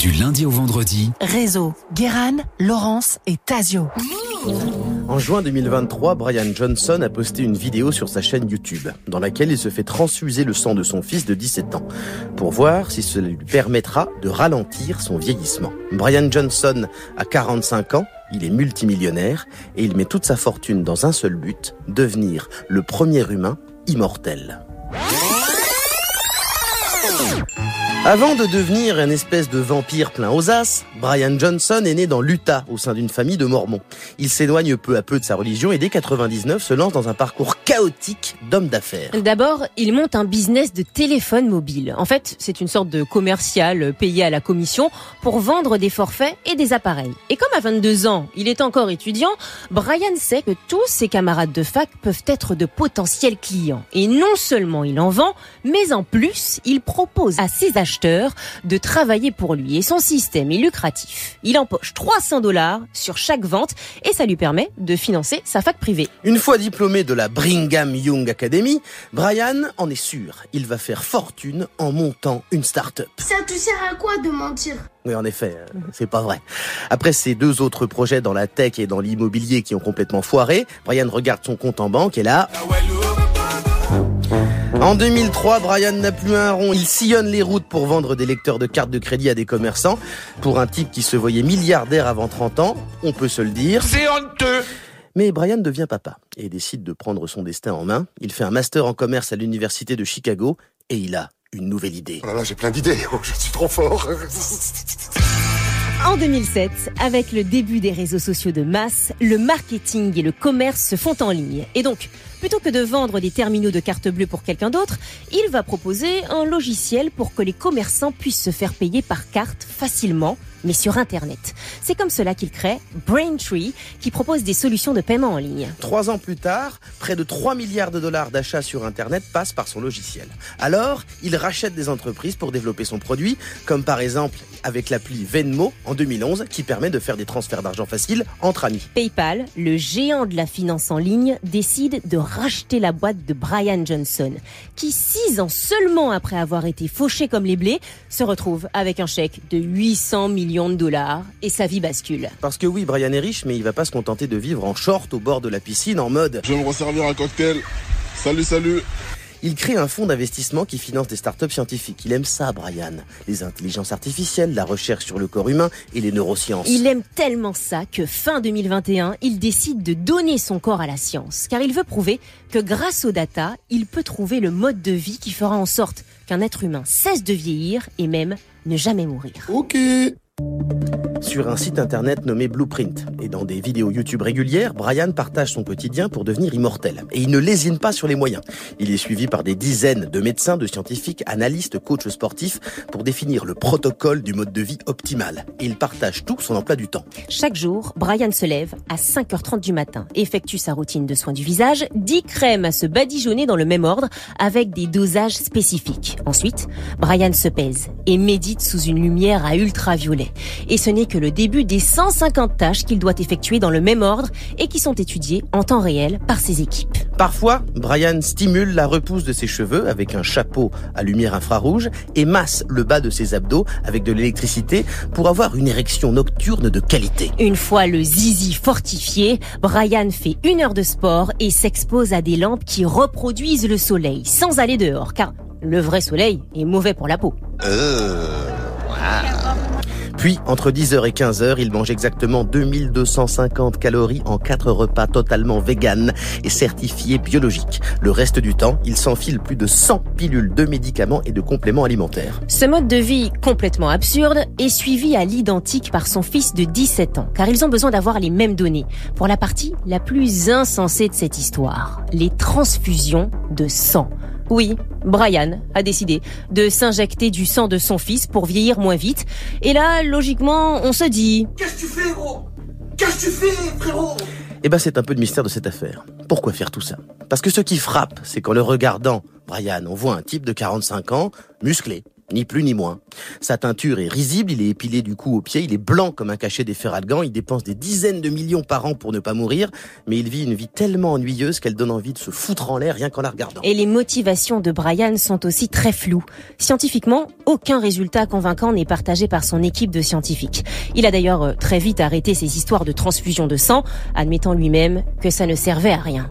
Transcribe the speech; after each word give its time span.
Du 0.00 0.12
lundi 0.12 0.46
au 0.46 0.50
vendredi. 0.50 1.10
Réseau, 1.20 1.74
Guéran, 1.92 2.38
Laurence 2.58 3.18
et 3.26 3.36
Tazio. 3.36 3.88
En 5.08 5.18
juin 5.18 5.42
2023, 5.42 6.14
Brian 6.14 6.54
Johnson 6.54 7.02
a 7.02 7.10
posté 7.10 7.42
une 7.42 7.54
vidéo 7.54 7.92
sur 7.92 8.08
sa 8.08 8.22
chaîne 8.22 8.48
YouTube 8.48 8.88
dans 9.08 9.18
laquelle 9.18 9.50
il 9.50 9.58
se 9.58 9.68
fait 9.68 9.82
transfuser 9.82 10.44
le 10.44 10.54
sang 10.54 10.74
de 10.74 10.82
son 10.82 11.02
fils 11.02 11.26
de 11.26 11.34
17 11.34 11.74
ans 11.74 11.86
pour 12.34 12.50
voir 12.50 12.90
si 12.90 13.02
cela 13.02 13.28
lui 13.28 13.36
permettra 13.36 14.08
de 14.22 14.30
ralentir 14.30 15.02
son 15.02 15.18
vieillissement. 15.18 15.72
Brian 15.92 16.30
Johnson 16.30 16.86
a 17.18 17.26
45 17.26 17.92
ans, 17.92 18.06
il 18.32 18.42
est 18.42 18.48
multimillionnaire 18.48 19.44
et 19.76 19.84
il 19.84 19.94
met 19.98 20.06
toute 20.06 20.24
sa 20.24 20.36
fortune 20.36 20.82
dans 20.82 21.04
un 21.04 21.12
seul 21.12 21.34
but, 21.34 21.74
devenir 21.88 22.48
le 22.70 22.80
premier 22.80 23.30
humain 23.30 23.58
immortel. 23.86 24.64
Avant 28.06 28.34
de 28.34 28.46
devenir 28.46 28.98
un 28.98 29.10
espèce 29.10 29.50
de 29.50 29.58
vampire 29.58 30.10
plein 30.10 30.30
aux 30.30 30.50
as, 30.50 30.86
Brian 31.02 31.38
Johnson 31.38 31.82
est 31.84 31.92
né 31.92 32.06
dans 32.06 32.22
l'Utah 32.22 32.64
au 32.70 32.78
sein 32.78 32.94
d'une 32.94 33.10
famille 33.10 33.36
de 33.36 33.44
mormons. 33.44 33.82
Il 34.18 34.30
s'éloigne 34.30 34.78
peu 34.78 34.96
à 34.96 35.02
peu 35.02 35.20
de 35.20 35.24
sa 35.24 35.36
religion 35.36 35.70
et 35.70 35.76
dès 35.76 35.90
99 35.90 36.62
se 36.62 36.72
lance 36.72 36.94
dans 36.94 37.10
un 37.10 37.14
parcours 37.14 37.62
chaotique 37.62 38.36
d'homme 38.50 38.68
d'affaires. 38.68 39.10
D'abord, 39.22 39.66
il 39.76 39.92
monte 39.92 40.14
un 40.14 40.24
business 40.24 40.72
de 40.72 40.82
téléphone 40.82 41.50
mobile. 41.50 41.94
En 41.98 42.06
fait, 42.06 42.36
c'est 42.38 42.62
une 42.62 42.68
sorte 42.68 42.88
de 42.88 43.02
commercial 43.02 43.92
payé 43.92 44.24
à 44.24 44.30
la 44.30 44.40
commission 44.40 44.90
pour 45.20 45.38
vendre 45.38 45.76
des 45.76 45.90
forfaits 45.90 46.38
et 46.46 46.56
des 46.56 46.72
appareils. 46.72 47.12
Et 47.28 47.36
comme 47.36 47.52
à 47.54 47.60
22 47.60 48.06
ans, 48.06 48.28
il 48.34 48.48
est 48.48 48.62
encore 48.62 48.88
étudiant, 48.88 49.30
Brian 49.70 50.16
sait 50.16 50.40
que 50.40 50.52
tous 50.68 50.86
ses 50.86 51.08
camarades 51.08 51.52
de 51.52 51.62
fac 51.62 51.90
peuvent 52.00 52.24
être 52.26 52.54
de 52.54 52.64
potentiels 52.64 53.36
clients. 53.36 53.84
Et 53.92 54.06
non 54.06 54.36
seulement 54.36 54.84
il 54.84 54.98
en 54.98 55.10
vend, 55.10 55.34
mais 55.64 55.92
en 55.92 56.02
plus, 56.02 56.60
il 56.64 56.80
propose 56.80 57.19
à 57.28 57.48
ses 57.48 57.76
acheteurs 57.76 58.32
de 58.64 58.78
travailler 58.78 59.30
pour 59.30 59.54
lui 59.54 59.76
et 59.76 59.82
son 59.82 59.98
système 59.98 60.50
est 60.50 60.56
lucratif. 60.56 61.38
Il 61.42 61.58
empoche 61.58 61.92
300 61.94 62.40
dollars 62.40 62.80
sur 62.92 63.18
chaque 63.18 63.44
vente 63.44 63.70
et 64.04 64.12
ça 64.12 64.26
lui 64.26 64.36
permet 64.36 64.70
de 64.78 64.96
financer 64.96 65.42
sa 65.44 65.60
fac 65.60 65.78
privée. 65.78 66.08
Une 66.24 66.38
fois 66.38 66.58
diplômé 66.58 67.04
de 67.04 67.14
la 67.14 67.28
Brigham 67.28 67.94
Young 67.94 68.28
Academy, 68.30 68.80
Brian 69.12 69.64
en 69.76 69.90
est 69.90 69.94
sûr, 69.94 70.44
il 70.52 70.66
va 70.66 70.78
faire 70.78 71.04
fortune 71.04 71.66
en 71.78 71.92
montant 71.92 72.42
une 72.50 72.64
start-up. 72.64 73.08
Ça 73.18 73.36
te 73.46 73.52
sert 73.52 73.74
à 73.90 73.94
quoi 73.94 74.16
de 74.18 74.30
mentir? 74.30 74.76
Oui, 75.04 75.14
en 75.14 75.24
effet, 75.24 75.56
euh, 75.58 75.78
c'est 75.92 76.08
pas 76.08 76.22
vrai. 76.22 76.40
Après 76.90 77.12
ces 77.12 77.34
deux 77.34 77.60
autres 77.62 77.86
projets 77.86 78.20
dans 78.20 78.32
la 78.32 78.46
tech 78.46 78.78
et 78.78 78.86
dans 78.86 79.00
l'immobilier 79.00 79.62
qui 79.62 79.74
ont 79.74 79.80
complètement 79.80 80.22
foiré, 80.22 80.66
Brian 80.84 81.08
regarde 81.10 81.40
son 81.44 81.56
compte 81.56 81.80
en 81.80 81.90
banque 81.90 82.18
et 82.18 82.22
là... 82.22 82.48
En 84.90 84.96
2003, 84.96 85.60
Brian 85.60 85.92
n'a 85.92 86.10
plus 86.10 86.34
un 86.34 86.50
rond. 86.50 86.72
Il 86.72 86.84
sillonne 86.84 87.28
les 87.28 87.42
routes 87.42 87.66
pour 87.68 87.86
vendre 87.86 88.16
des 88.16 88.26
lecteurs 88.26 88.58
de 88.58 88.66
cartes 88.66 88.90
de 88.90 88.98
crédit 88.98 89.30
à 89.30 89.36
des 89.36 89.46
commerçants. 89.46 90.00
Pour 90.40 90.58
un 90.58 90.66
type 90.66 90.90
qui 90.90 91.02
se 91.02 91.16
voyait 91.16 91.44
milliardaire 91.44 92.08
avant 92.08 92.26
30 92.26 92.58
ans, 92.58 92.76
on 93.04 93.12
peut 93.12 93.28
se 93.28 93.40
le 93.40 93.50
dire. 93.50 93.84
C'est 93.84 94.08
honteux 94.08 94.64
mais 95.14 95.30
Brian 95.30 95.58
devient 95.58 95.86
papa 95.88 96.18
et 96.36 96.48
décide 96.48 96.82
de 96.82 96.92
prendre 96.92 97.28
son 97.28 97.44
destin 97.44 97.72
en 97.72 97.84
main. 97.84 98.06
Il 98.20 98.32
fait 98.32 98.42
un 98.42 98.50
master 98.50 98.84
en 98.84 98.94
commerce 98.94 99.32
à 99.32 99.36
l'université 99.36 99.94
de 99.94 100.02
Chicago 100.02 100.56
et 100.88 100.96
il 100.96 101.14
a 101.14 101.28
une 101.52 101.68
nouvelle 101.68 101.94
idée. 101.94 102.20
Oh 102.24 102.26
là 102.26 102.34
là, 102.34 102.44
j'ai 102.44 102.56
plein 102.56 102.70
d'idées. 102.72 102.98
Oh, 103.12 103.18
je 103.22 103.32
suis 103.32 103.52
trop 103.52 103.68
fort. 103.68 104.08
En 106.04 106.16
2007, 106.16 106.70
avec 107.00 107.30
le 107.32 107.44
début 107.44 107.78
des 107.78 107.92
réseaux 107.92 108.18
sociaux 108.18 108.52
de 108.52 108.62
masse, 108.62 109.12
le 109.20 109.36
marketing 109.36 110.18
et 110.18 110.22
le 110.22 110.32
commerce 110.32 110.82
se 110.82 110.96
font 110.96 111.16
en 111.20 111.30
ligne. 111.30 111.66
Et 111.74 111.82
donc, 111.82 112.08
Plutôt 112.40 112.58
que 112.58 112.70
de 112.70 112.80
vendre 112.80 113.20
des 113.20 113.30
terminaux 113.30 113.70
de 113.70 113.80
carte 113.80 114.08
bleue 114.08 114.26
pour 114.26 114.42
quelqu'un 114.42 114.70
d'autre, 114.70 114.98
il 115.30 115.50
va 115.50 115.62
proposer 115.62 116.24
un 116.24 116.46
logiciel 116.46 117.10
pour 117.10 117.34
que 117.34 117.42
les 117.42 117.52
commerçants 117.52 118.12
puissent 118.12 118.42
se 118.42 118.50
faire 118.50 118.72
payer 118.72 119.02
par 119.02 119.30
carte 119.30 119.62
facilement 119.62 120.38
mais 120.64 120.72
sur 120.72 120.98
Internet. 120.98 121.54
C'est 121.82 121.94
comme 121.94 122.10
cela 122.10 122.34
qu'il 122.34 122.50
crée 122.50 122.78
Braintree, 123.06 123.74
qui 124.00 124.10
propose 124.10 124.44
des 124.44 124.54
solutions 124.54 124.94
de 124.94 125.00
paiement 125.00 125.34
en 125.34 125.38
ligne. 125.38 125.68
Trois 125.80 126.10
ans 126.10 126.18
plus 126.18 126.36
tard, 126.36 126.80
près 126.98 127.16
de 127.16 127.22
3 127.22 127.54
milliards 127.54 127.90
de 127.90 128.00
dollars 128.00 128.30
d'achats 128.30 128.62
sur 128.62 128.84
Internet 128.84 129.22
passent 129.32 129.52
par 129.52 129.68
son 129.68 129.80
logiciel. 129.80 130.28
Alors, 130.58 131.04
il 131.22 131.36
rachète 131.36 131.74
des 131.74 131.88
entreprises 131.88 132.36
pour 132.36 132.52
développer 132.52 132.84
son 132.84 132.98
produit, 132.98 133.36
comme 133.64 133.84
par 133.84 134.00
exemple 134.00 134.38
avec 134.62 134.90
l'appli 134.90 135.24
Venmo 135.24 135.72
en 135.84 135.94
2011, 135.94 136.44
qui 136.50 136.62
permet 136.62 136.90
de 136.90 136.98
faire 136.98 137.16
des 137.16 137.24
transferts 137.24 137.62
d'argent 137.62 137.86
faciles 137.86 138.24
entre 138.40 138.64
amis. 138.64 138.86
PayPal, 138.94 139.46
le 139.56 139.76
géant 139.76 140.26
de 140.26 140.36
la 140.36 140.46
finance 140.46 140.90
en 140.90 140.98
ligne, 140.98 141.38
décide 141.44 142.00
de 142.04 142.16
racheter 142.16 142.78
la 142.78 142.92
boîte 142.92 143.24
de 143.24 143.32
Brian 143.32 143.84
Johnson, 143.84 144.32
qui 144.76 144.92
six 144.92 145.40
ans 145.40 145.48
seulement 145.48 146.10
après 146.10 146.36
avoir 146.38 146.66
été 146.66 146.88
fauché 146.88 147.28
comme 147.28 147.44
les 147.44 147.56
blés, 147.56 147.80
se 148.08 148.22
retrouve 148.22 148.68
avec 148.74 149.00
un 149.00 149.06
chèque 149.06 149.40
de 149.50 149.58
800 149.58 150.28
millions 150.28 150.49
de 150.50 150.74
dollars 150.74 151.24
et 151.42 151.48
sa 151.48 151.66
vie 151.66 151.80
bascule. 151.80 152.28
Parce 152.40 152.58
que 152.58 152.66
oui, 152.66 152.84
Brian 152.84 153.12
est 153.12 153.20
riche, 153.20 153.44
mais 153.44 153.56
il 153.56 153.62
va 153.62 153.72
pas 153.72 153.84
se 153.84 153.90
contenter 153.90 154.26
de 154.26 154.36
vivre 154.36 154.64
en 154.64 154.74
short 154.74 155.12
au 155.14 155.20
bord 155.20 155.40
de 155.40 155.48
la 155.48 155.60
piscine 155.60 156.00
en 156.00 156.10
mode 156.10 156.40
Je 156.44 156.52
vais 156.52 156.60
me 156.60 156.66
resservir 156.66 157.04
un 157.04 157.14
cocktail. 157.14 157.58
Salut, 158.16 158.44
salut. 158.44 158.82
Il 159.42 159.54
crée 159.54 159.76
un 159.76 159.88
fonds 159.88 160.04
d'investissement 160.04 160.66
qui 160.66 160.76
finance 160.76 161.06
des 161.06 161.16
startups 161.16 161.48
scientifiques. 161.48 162.04
Il 162.04 162.12
aime 162.12 162.26
ça, 162.26 162.52
Brian. 162.52 162.92
Les 163.26 163.42
intelligences 163.42 163.92
artificielles, 163.92 164.52
la 164.52 164.66
recherche 164.66 165.06
sur 165.06 165.18
le 165.18 165.28
corps 165.28 165.48
humain 165.48 165.70
et 165.94 166.02
les 166.02 166.12
neurosciences. 166.12 166.68
Il 166.68 166.86
aime 166.86 167.02
tellement 167.14 167.54
ça 167.54 167.84
que 167.90 168.04
fin 168.04 168.42
2021, 168.42 169.16
il 169.22 169.38
décide 169.38 169.82
de 169.82 169.94
donner 169.94 170.36
son 170.36 170.58
corps 170.58 170.82
à 170.82 170.86
la 170.86 170.98
science. 170.98 171.46
Car 171.48 171.62
il 171.62 171.72
veut 171.72 171.84
prouver 171.84 172.20
que 172.50 172.58
grâce 172.58 173.06
aux 173.06 173.12
data, 173.12 173.54
il 173.70 173.86
peut 173.86 174.02
trouver 174.02 174.40
le 174.40 174.50
mode 174.50 174.82
de 174.82 174.92
vie 174.92 175.18
qui 175.18 175.30
fera 175.30 175.56
en 175.56 175.66
sorte 175.66 176.04
qu'un 176.26 176.42
être 176.42 176.62
humain 176.62 176.82
cesse 176.84 177.24
de 177.24 177.32
vieillir 177.32 177.88
et 177.96 178.08
même 178.08 178.36
ne 178.66 178.76
jamais 178.76 179.06
mourir. 179.06 179.32
Ok 179.48 179.76
Thank 180.40 181.04
you. 181.04 181.09
Sur 181.20 181.48
un 181.48 181.56
site 181.56 181.78
internet 181.78 182.24
nommé 182.24 182.48
Blueprint. 182.48 183.06
Et 183.20 183.28
dans 183.28 183.44
des 183.44 183.60
vidéos 183.60 183.90
YouTube 183.90 184.22
régulières, 184.22 184.74
Brian 184.74 185.12
partage 185.12 185.52
son 185.52 185.64
quotidien 185.64 186.08
pour 186.08 186.24
devenir 186.24 186.54
immortel. 186.54 187.04
Et 187.12 187.20
il 187.20 187.30
ne 187.30 187.38
lésine 187.38 187.78
pas 187.78 187.92
sur 187.92 188.08
les 188.08 188.14
moyens. 188.14 188.42
Il 188.78 188.90
est 188.90 188.96
suivi 188.96 189.26
par 189.26 189.44
des 189.44 189.54
dizaines 189.54 190.06
de 190.06 190.20
médecins, 190.20 190.56
de 190.56 190.66
scientifiques, 190.66 191.22
analystes, 191.26 191.78
coachs 191.78 192.08
sportifs 192.08 192.60
pour 192.90 193.04
définir 193.04 193.44
le 193.44 193.54
protocole 193.54 194.22
du 194.22 194.32
mode 194.32 194.52
de 194.52 194.62
vie 194.62 194.78
optimal. 194.86 195.44
Et 195.60 195.66
il 195.66 195.76
partage 195.76 196.24
tout 196.24 196.36
son 196.40 196.56
emploi 196.56 196.76
du 196.76 196.88
temps. 196.88 197.04
Chaque 197.28 197.56
jour, 197.56 197.92
Brian 197.96 198.32
se 198.32 198.46
lève 198.46 198.74
à 198.88 198.96
5h30 198.96 199.60
du 199.60 199.72
matin, 199.72 200.06
effectue 200.14 200.58
sa 200.58 200.72
routine 200.72 201.06
de 201.06 201.14
soins 201.14 201.32
du 201.32 201.44
visage, 201.44 201.86
10 201.94 202.22
crèmes 202.22 202.64
à 202.64 202.72
se 202.72 202.86
badigeonner 202.86 203.46
dans 203.46 203.56
le 203.56 203.64
même 203.64 203.84
ordre 203.84 204.08
avec 204.38 204.70
des 204.70 204.86
dosages 204.86 205.36
spécifiques. 205.36 206.16
Ensuite, 206.24 206.66
Brian 206.98 207.32
se 207.32 207.48
pèse 207.48 207.88
et 208.06 208.16
médite 208.16 208.60
sous 208.60 208.80
une 208.80 209.00
lumière 209.02 209.44
à 209.44 209.56
ultraviolet. 209.56 210.28
Et 210.68 210.78
ce 210.78 210.90
n'est 210.90 211.06
que 211.10 211.18
le 211.18 211.30
début 211.30 211.64
des 211.64 211.80
150 211.80 212.56
tâches 212.56 212.84
qu'il 212.84 212.98
doit 212.98 213.18
effectuer 213.18 213.58
dans 213.58 213.68
le 213.68 213.80
même 213.80 214.00
ordre 214.00 214.28
et 214.58 214.68
qui 214.68 214.78
sont 214.78 214.94
étudiées 214.94 215.44
en 215.52 215.62
temps 215.62 215.80
réel 215.80 216.18
par 216.26 216.38
ses 216.38 216.62
équipes. 216.62 216.96
Parfois, 217.18 217.62
Brian 217.74 218.22
stimule 218.22 218.74
la 218.74 218.86
repousse 218.86 219.24
de 219.24 219.34
ses 219.34 219.46
cheveux 219.46 219.88
avec 219.88 220.14
un 220.14 220.22
chapeau 220.22 220.70
à 220.94 221.02
lumière 221.02 221.34
infrarouge 221.34 221.90
et 222.14 222.24
masse 222.24 222.64
le 222.68 222.84
bas 222.84 223.00
de 223.00 223.10
ses 223.10 223.34
abdos 223.34 223.66
avec 223.84 224.04
de 224.04 224.12
l'électricité 224.12 224.86
pour 225.12 225.28
avoir 225.28 225.56
une 225.56 225.68
érection 225.68 226.12
nocturne 226.12 226.70
de 226.70 226.80
qualité. 226.80 227.30
Une 227.38 227.56
fois 227.56 227.86
le 227.86 228.02
zizi 228.02 228.54
fortifié, 228.54 229.40
Brian 229.60 230.10
fait 230.10 230.36
une 230.44 230.62
heure 230.62 230.74
de 230.74 230.82
sport 230.82 231.32
et 231.40 231.50
s'expose 231.50 232.12
à 232.12 232.22
des 232.22 232.36
lampes 232.36 232.64
qui 232.64 232.84
reproduisent 232.84 233.68
le 233.68 233.76
soleil 233.76 234.24
sans 234.24 234.60
aller 234.60 234.76
dehors 234.76 235.12
car 235.12 235.34
le 235.60 235.80
vrai 235.80 236.00
soleil 236.00 236.40
est 236.54 236.64
mauvais 236.64 236.94
pour 236.94 237.08
la 237.08 237.18
peau. 237.18 237.34
Euh, 237.64 238.48
puis, 240.20 240.38
entre 240.46 240.70
10h 240.70 241.08
et 241.08 241.12
15h, 241.12 241.54
il 241.56 241.72
mange 241.72 241.90
exactement 241.90 242.44
2250 242.44 243.78
calories 243.78 244.20
en 244.26 244.36
4 244.36 244.70
repas 244.70 245.06
totalement 245.06 245.60
vegan 245.60 246.12
et 246.44 246.50
certifiés 246.50 247.16
biologiques. 247.16 247.80
Le 248.02 248.10
reste 248.10 248.38
du 248.38 248.54
temps, 248.54 248.78
il 248.84 248.98
s'enfile 248.98 249.40
plus 249.40 249.56
de 249.56 249.66
100 249.66 250.02
pilules 250.18 250.52
de 250.52 250.66
médicaments 250.66 251.22
et 251.24 251.32
de 251.32 251.40
compléments 251.40 251.84
alimentaires. 251.84 252.38
Ce 252.48 252.66
mode 252.66 252.86
de 252.86 252.96
vie 252.96 253.32
complètement 253.42 253.88
absurde 253.88 254.40
est 254.58 254.68
suivi 254.68 255.16
à 255.16 255.24
l'identique 255.24 255.90
par 255.90 256.06
son 256.06 256.20
fils 256.20 256.52
de 256.52 256.64
17 256.64 257.16
ans, 257.16 257.30
car 257.34 257.48
ils 257.48 257.64
ont 257.64 257.70
besoin 257.70 257.90
d'avoir 257.90 258.20
les 258.20 258.28
mêmes 258.28 258.56
données. 258.56 258.84
Pour 259.14 259.26
la 259.26 259.38
partie 259.38 259.72
la 259.86 260.00
plus 260.00 260.50
insensée 260.50 261.08
de 261.08 261.14
cette 261.14 261.38
histoire, 261.38 262.02
les 262.12 262.28
transfusions 262.28 263.30
de 263.52 263.68
sang. 263.68 264.10
Oui, 264.50 264.74
Brian 265.04 265.60
a 265.74 265.82
décidé 265.84 266.20
de 266.50 266.68
s'injecter 266.68 267.30
du 267.30 267.46
sang 267.46 267.68
de 267.68 267.78
son 267.78 267.98
fils 267.98 268.26
pour 268.26 268.46
vieillir 268.46 268.80
moins 268.80 268.96
vite. 268.96 269.24
Et 269.62 269.72
là, 269.72 270.02
logiquement, 270.02 270.80
on 270.82 270.92
se 270.92 271.04
dit... 271.04 271.46
Qu'est-ce 271.56 271.74
que 271.74 271.80
tu 271.80 271.86
fais, 271.86 272.12
gros? 272.12 272.48
Qu'est-ce 272.96 273.26
que 273.26 273.30
tu 273.30 273.30
fais, 273.30 273.78
frérot? 273.78 274.16
Eh 274.62 274.68
ben, 274.68 274.78
c'est 274.78 274.98
un 274.98 275.02
peu 275.02 275.14
de 275.14 275.20
mystère 275.20 275.44
de 275.44 275.48
cette 275.48 275.66
affaire. 275.68 276.04
Pourquoi 276.28 276.52
faire 276.52 276.70
tout 276.70 276.80
ça? 276.80 276.96
Parce 277.28 277.40
que 277.40 277.48
ce 277.48 277.60
qui 277.60 277.78
frappe, 277.78 278.20
c'est 278.24 278.40
qu'en 278.40 278.52
le 278.52 278.60
regardant, 278.60 279.22
Brian, 279.46 279.84
on 279.86 279.94
voit 279.94 280.16
un 280.16 280.22
type 280.22 280.44
de 280.44 280.52
45 280.52 281.12
ans, 281.12 281.30
musclé, 281.62 282.02
ni 282.32 282.44
plus 282.44 282.62
ni 282.62 282.74
moins. 282.74 283.00
Sa 283.40 283.58
teinture 283.58 284.00
est 284.00 284.08
risible, 284.08 284.52
il 284.52 284.62
est 284.62 284.68
épilé 284.68 285.02
du 285.02 285.16
cou 285.16 285.36
aux 285.36 285.42
pieds, 285.42 285.62
il 285.62 285.72
est 285.72 285.78
blanc 285.78 286.12
comme 286.12 286.30
un 286.30 286.36
cachet 286.36 286.64
des 286.64 286.74
Ferralgan, 286.74 287.22
il 287.22 287.32
dépense 287.32 287.64
des 287.64 287.74
dizaines 287.74 288.20
de 288.20 288.28
millions 288.28 288.62
par 288.62 288.86
an 288.86 288.94
pour 288.94 289.12
ne 289.12 289.18
pas 289.18 289.34
mourir, 289.34 289.70
mais 290.06 290.18
il 290.18 290.28
vit 290.28 290.44
une 290.44 290.54
vie 290.54 290.68
tellement 290.68 291.12
ennuyeuse 291.12 291.60
qu'elle 291.60 291.74
donne 291.74 291.90
envie 291.90 292.12
de 292.12 292.18
se 292.18 292.30
foutre 292.30 292.70
en 292.70 292.78
l'air 292.78 292.94
rien 292.94 293.10
qu'en 293.10 293.22
la 293.22 293.30
regardant. 293.30 293.60
Et 293.62 293.74
les 293.74 293.86
motivations 293.86 294.60
de 294.60 294.72
Brian 294.72 295.16
sont 295.16 295.44
aussi 295.46 295.68
très 295.68 295.92
floues. 295.92 296.24
Scientifiquement, 296.58 297.28
aucun 297.46 297.80
résultat 297.80 298.26
convaincant 298.26 298.72
n'est 298.72 298.84
partagé 298.84 299.28
par 299.28 299.44
son 299.44 299.62
équipe 299.62 299.90
de 299.90 300.02
scientifiques. 300.02 300.64
Il 300.94 301.06
a 301.06 301.10
d'ailleurs 301.10 301.42
euh, 301.42 301.52
très 301.54 301.78
vite 301.78 302.00
arrêté 302.00 302.34
ses 302.34 302.56
histoires 302.56 302.84
de 302.84 302.92
transfusion 302.92 303.46
de 303.46 303.56
sang, 303.56 303.84
admettant 304.14 304.54
lui-même 304.54 305.02
que 305.20 305.30
ça 305.30 305.46
ne 305.46 305.54
servait 305.54 305.92
à 305.92 306.00
rien. 306.00 306.30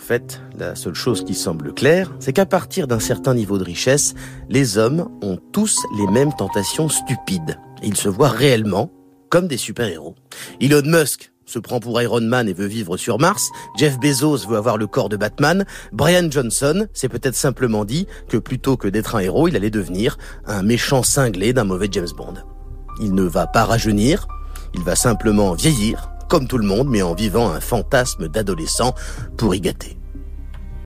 En 0.00 0.02
fait, 0.02 0.40
la 0.58 0.74
seule 0.76 0.94
chose 0.94 1.26
qui 1.26 1.34
semble 1.34 1.74
claire, 1.74 2.10
c'est 2.20 2.32
qu'à 2.32 2.46
partir 2.46 2.88
d'un 2.88 2.98
certain 2.98 3.34
niveau 3.34 3.58
de 3.58 3.64
richesse, 3.64 4.14
les 4.48 4.78
hommes 4.78 5.10
ont 5.20 5.38
tous 5.52 5.76
les 5.98 6.06
mêmes 6.06 6.32
tentations 6.32 6.88
stupides. 6.88 7.58
Ils 7.82 7.98
se 7.98 8.08
voient 8.08 8.30
réellement 8.30 8.90
comme 9.28 9.46
des 9.46 9.58
super-héros. 9.58 10.16
Elon 10.58 10.82
Musk 10.86 11.32
se 11.44 11.58
prend 11.58 11.80
pour 11.80 12.00
Iron 12.00 12.22
Man 12.22 12.48
et 12.48 12.54
veut 12.54 12.66
vivre 12.66 12.96
sur 12.96 13.18
Mars. 13.18 13.50
Jeff 13.76 14.00
Bezos 14.00 14.48
veut 14.48 14.56
avoir 14.56 14.78
le 14.78 14.86
corps 14.86 15.10
de 15.10 15.18
Batman. 15.18 15.66
Brian 15.92 16.30
Johnson 16.30 16.86
s'est 16.94 17.10
peut-être 17.10 17.36
simplement 17.36 17.84
dit 17.84 18.06
que 18.26 18.38
plutôt 18.38 18.78
que 18.78 18.88
d'être 18.88 19.16
un 19.16 19.20
héros, 19.20 19.48
il 19.48 19.54
allait 19.54 19.70
devenir 19.70 20.16
un 20.46 20.62
méchant 20.62 21.02
cinglé 21.02 21.52
d'un 21.52 21.64
mauvais 21.64 21.88
James 21.92 22.08
Bond. 22.16 22.34
Il 23.02 23.14
ne 23.14 23.24
va 23.24 23.46
pas 23.46 23.66
rajeunir, 23.66 24.26
il 24.74 24.82
va 24.82 24.96
simplement 24.96 25.52
vieillir, 25.52 26.10
comme 26.30 26.46
tout 26.46 26.58
le 26.58 26.66
monde, 26.66 26.88
mais 26.88 27.02
en 27.02 27.12
vivant 27.12 27.50
un 27.50 27.60
fantasme 27.60 28.28
d'adolescent 28.28 28.94
pour 29.36 29.54
y 29.54 29.60
gâter. 29.60 29.99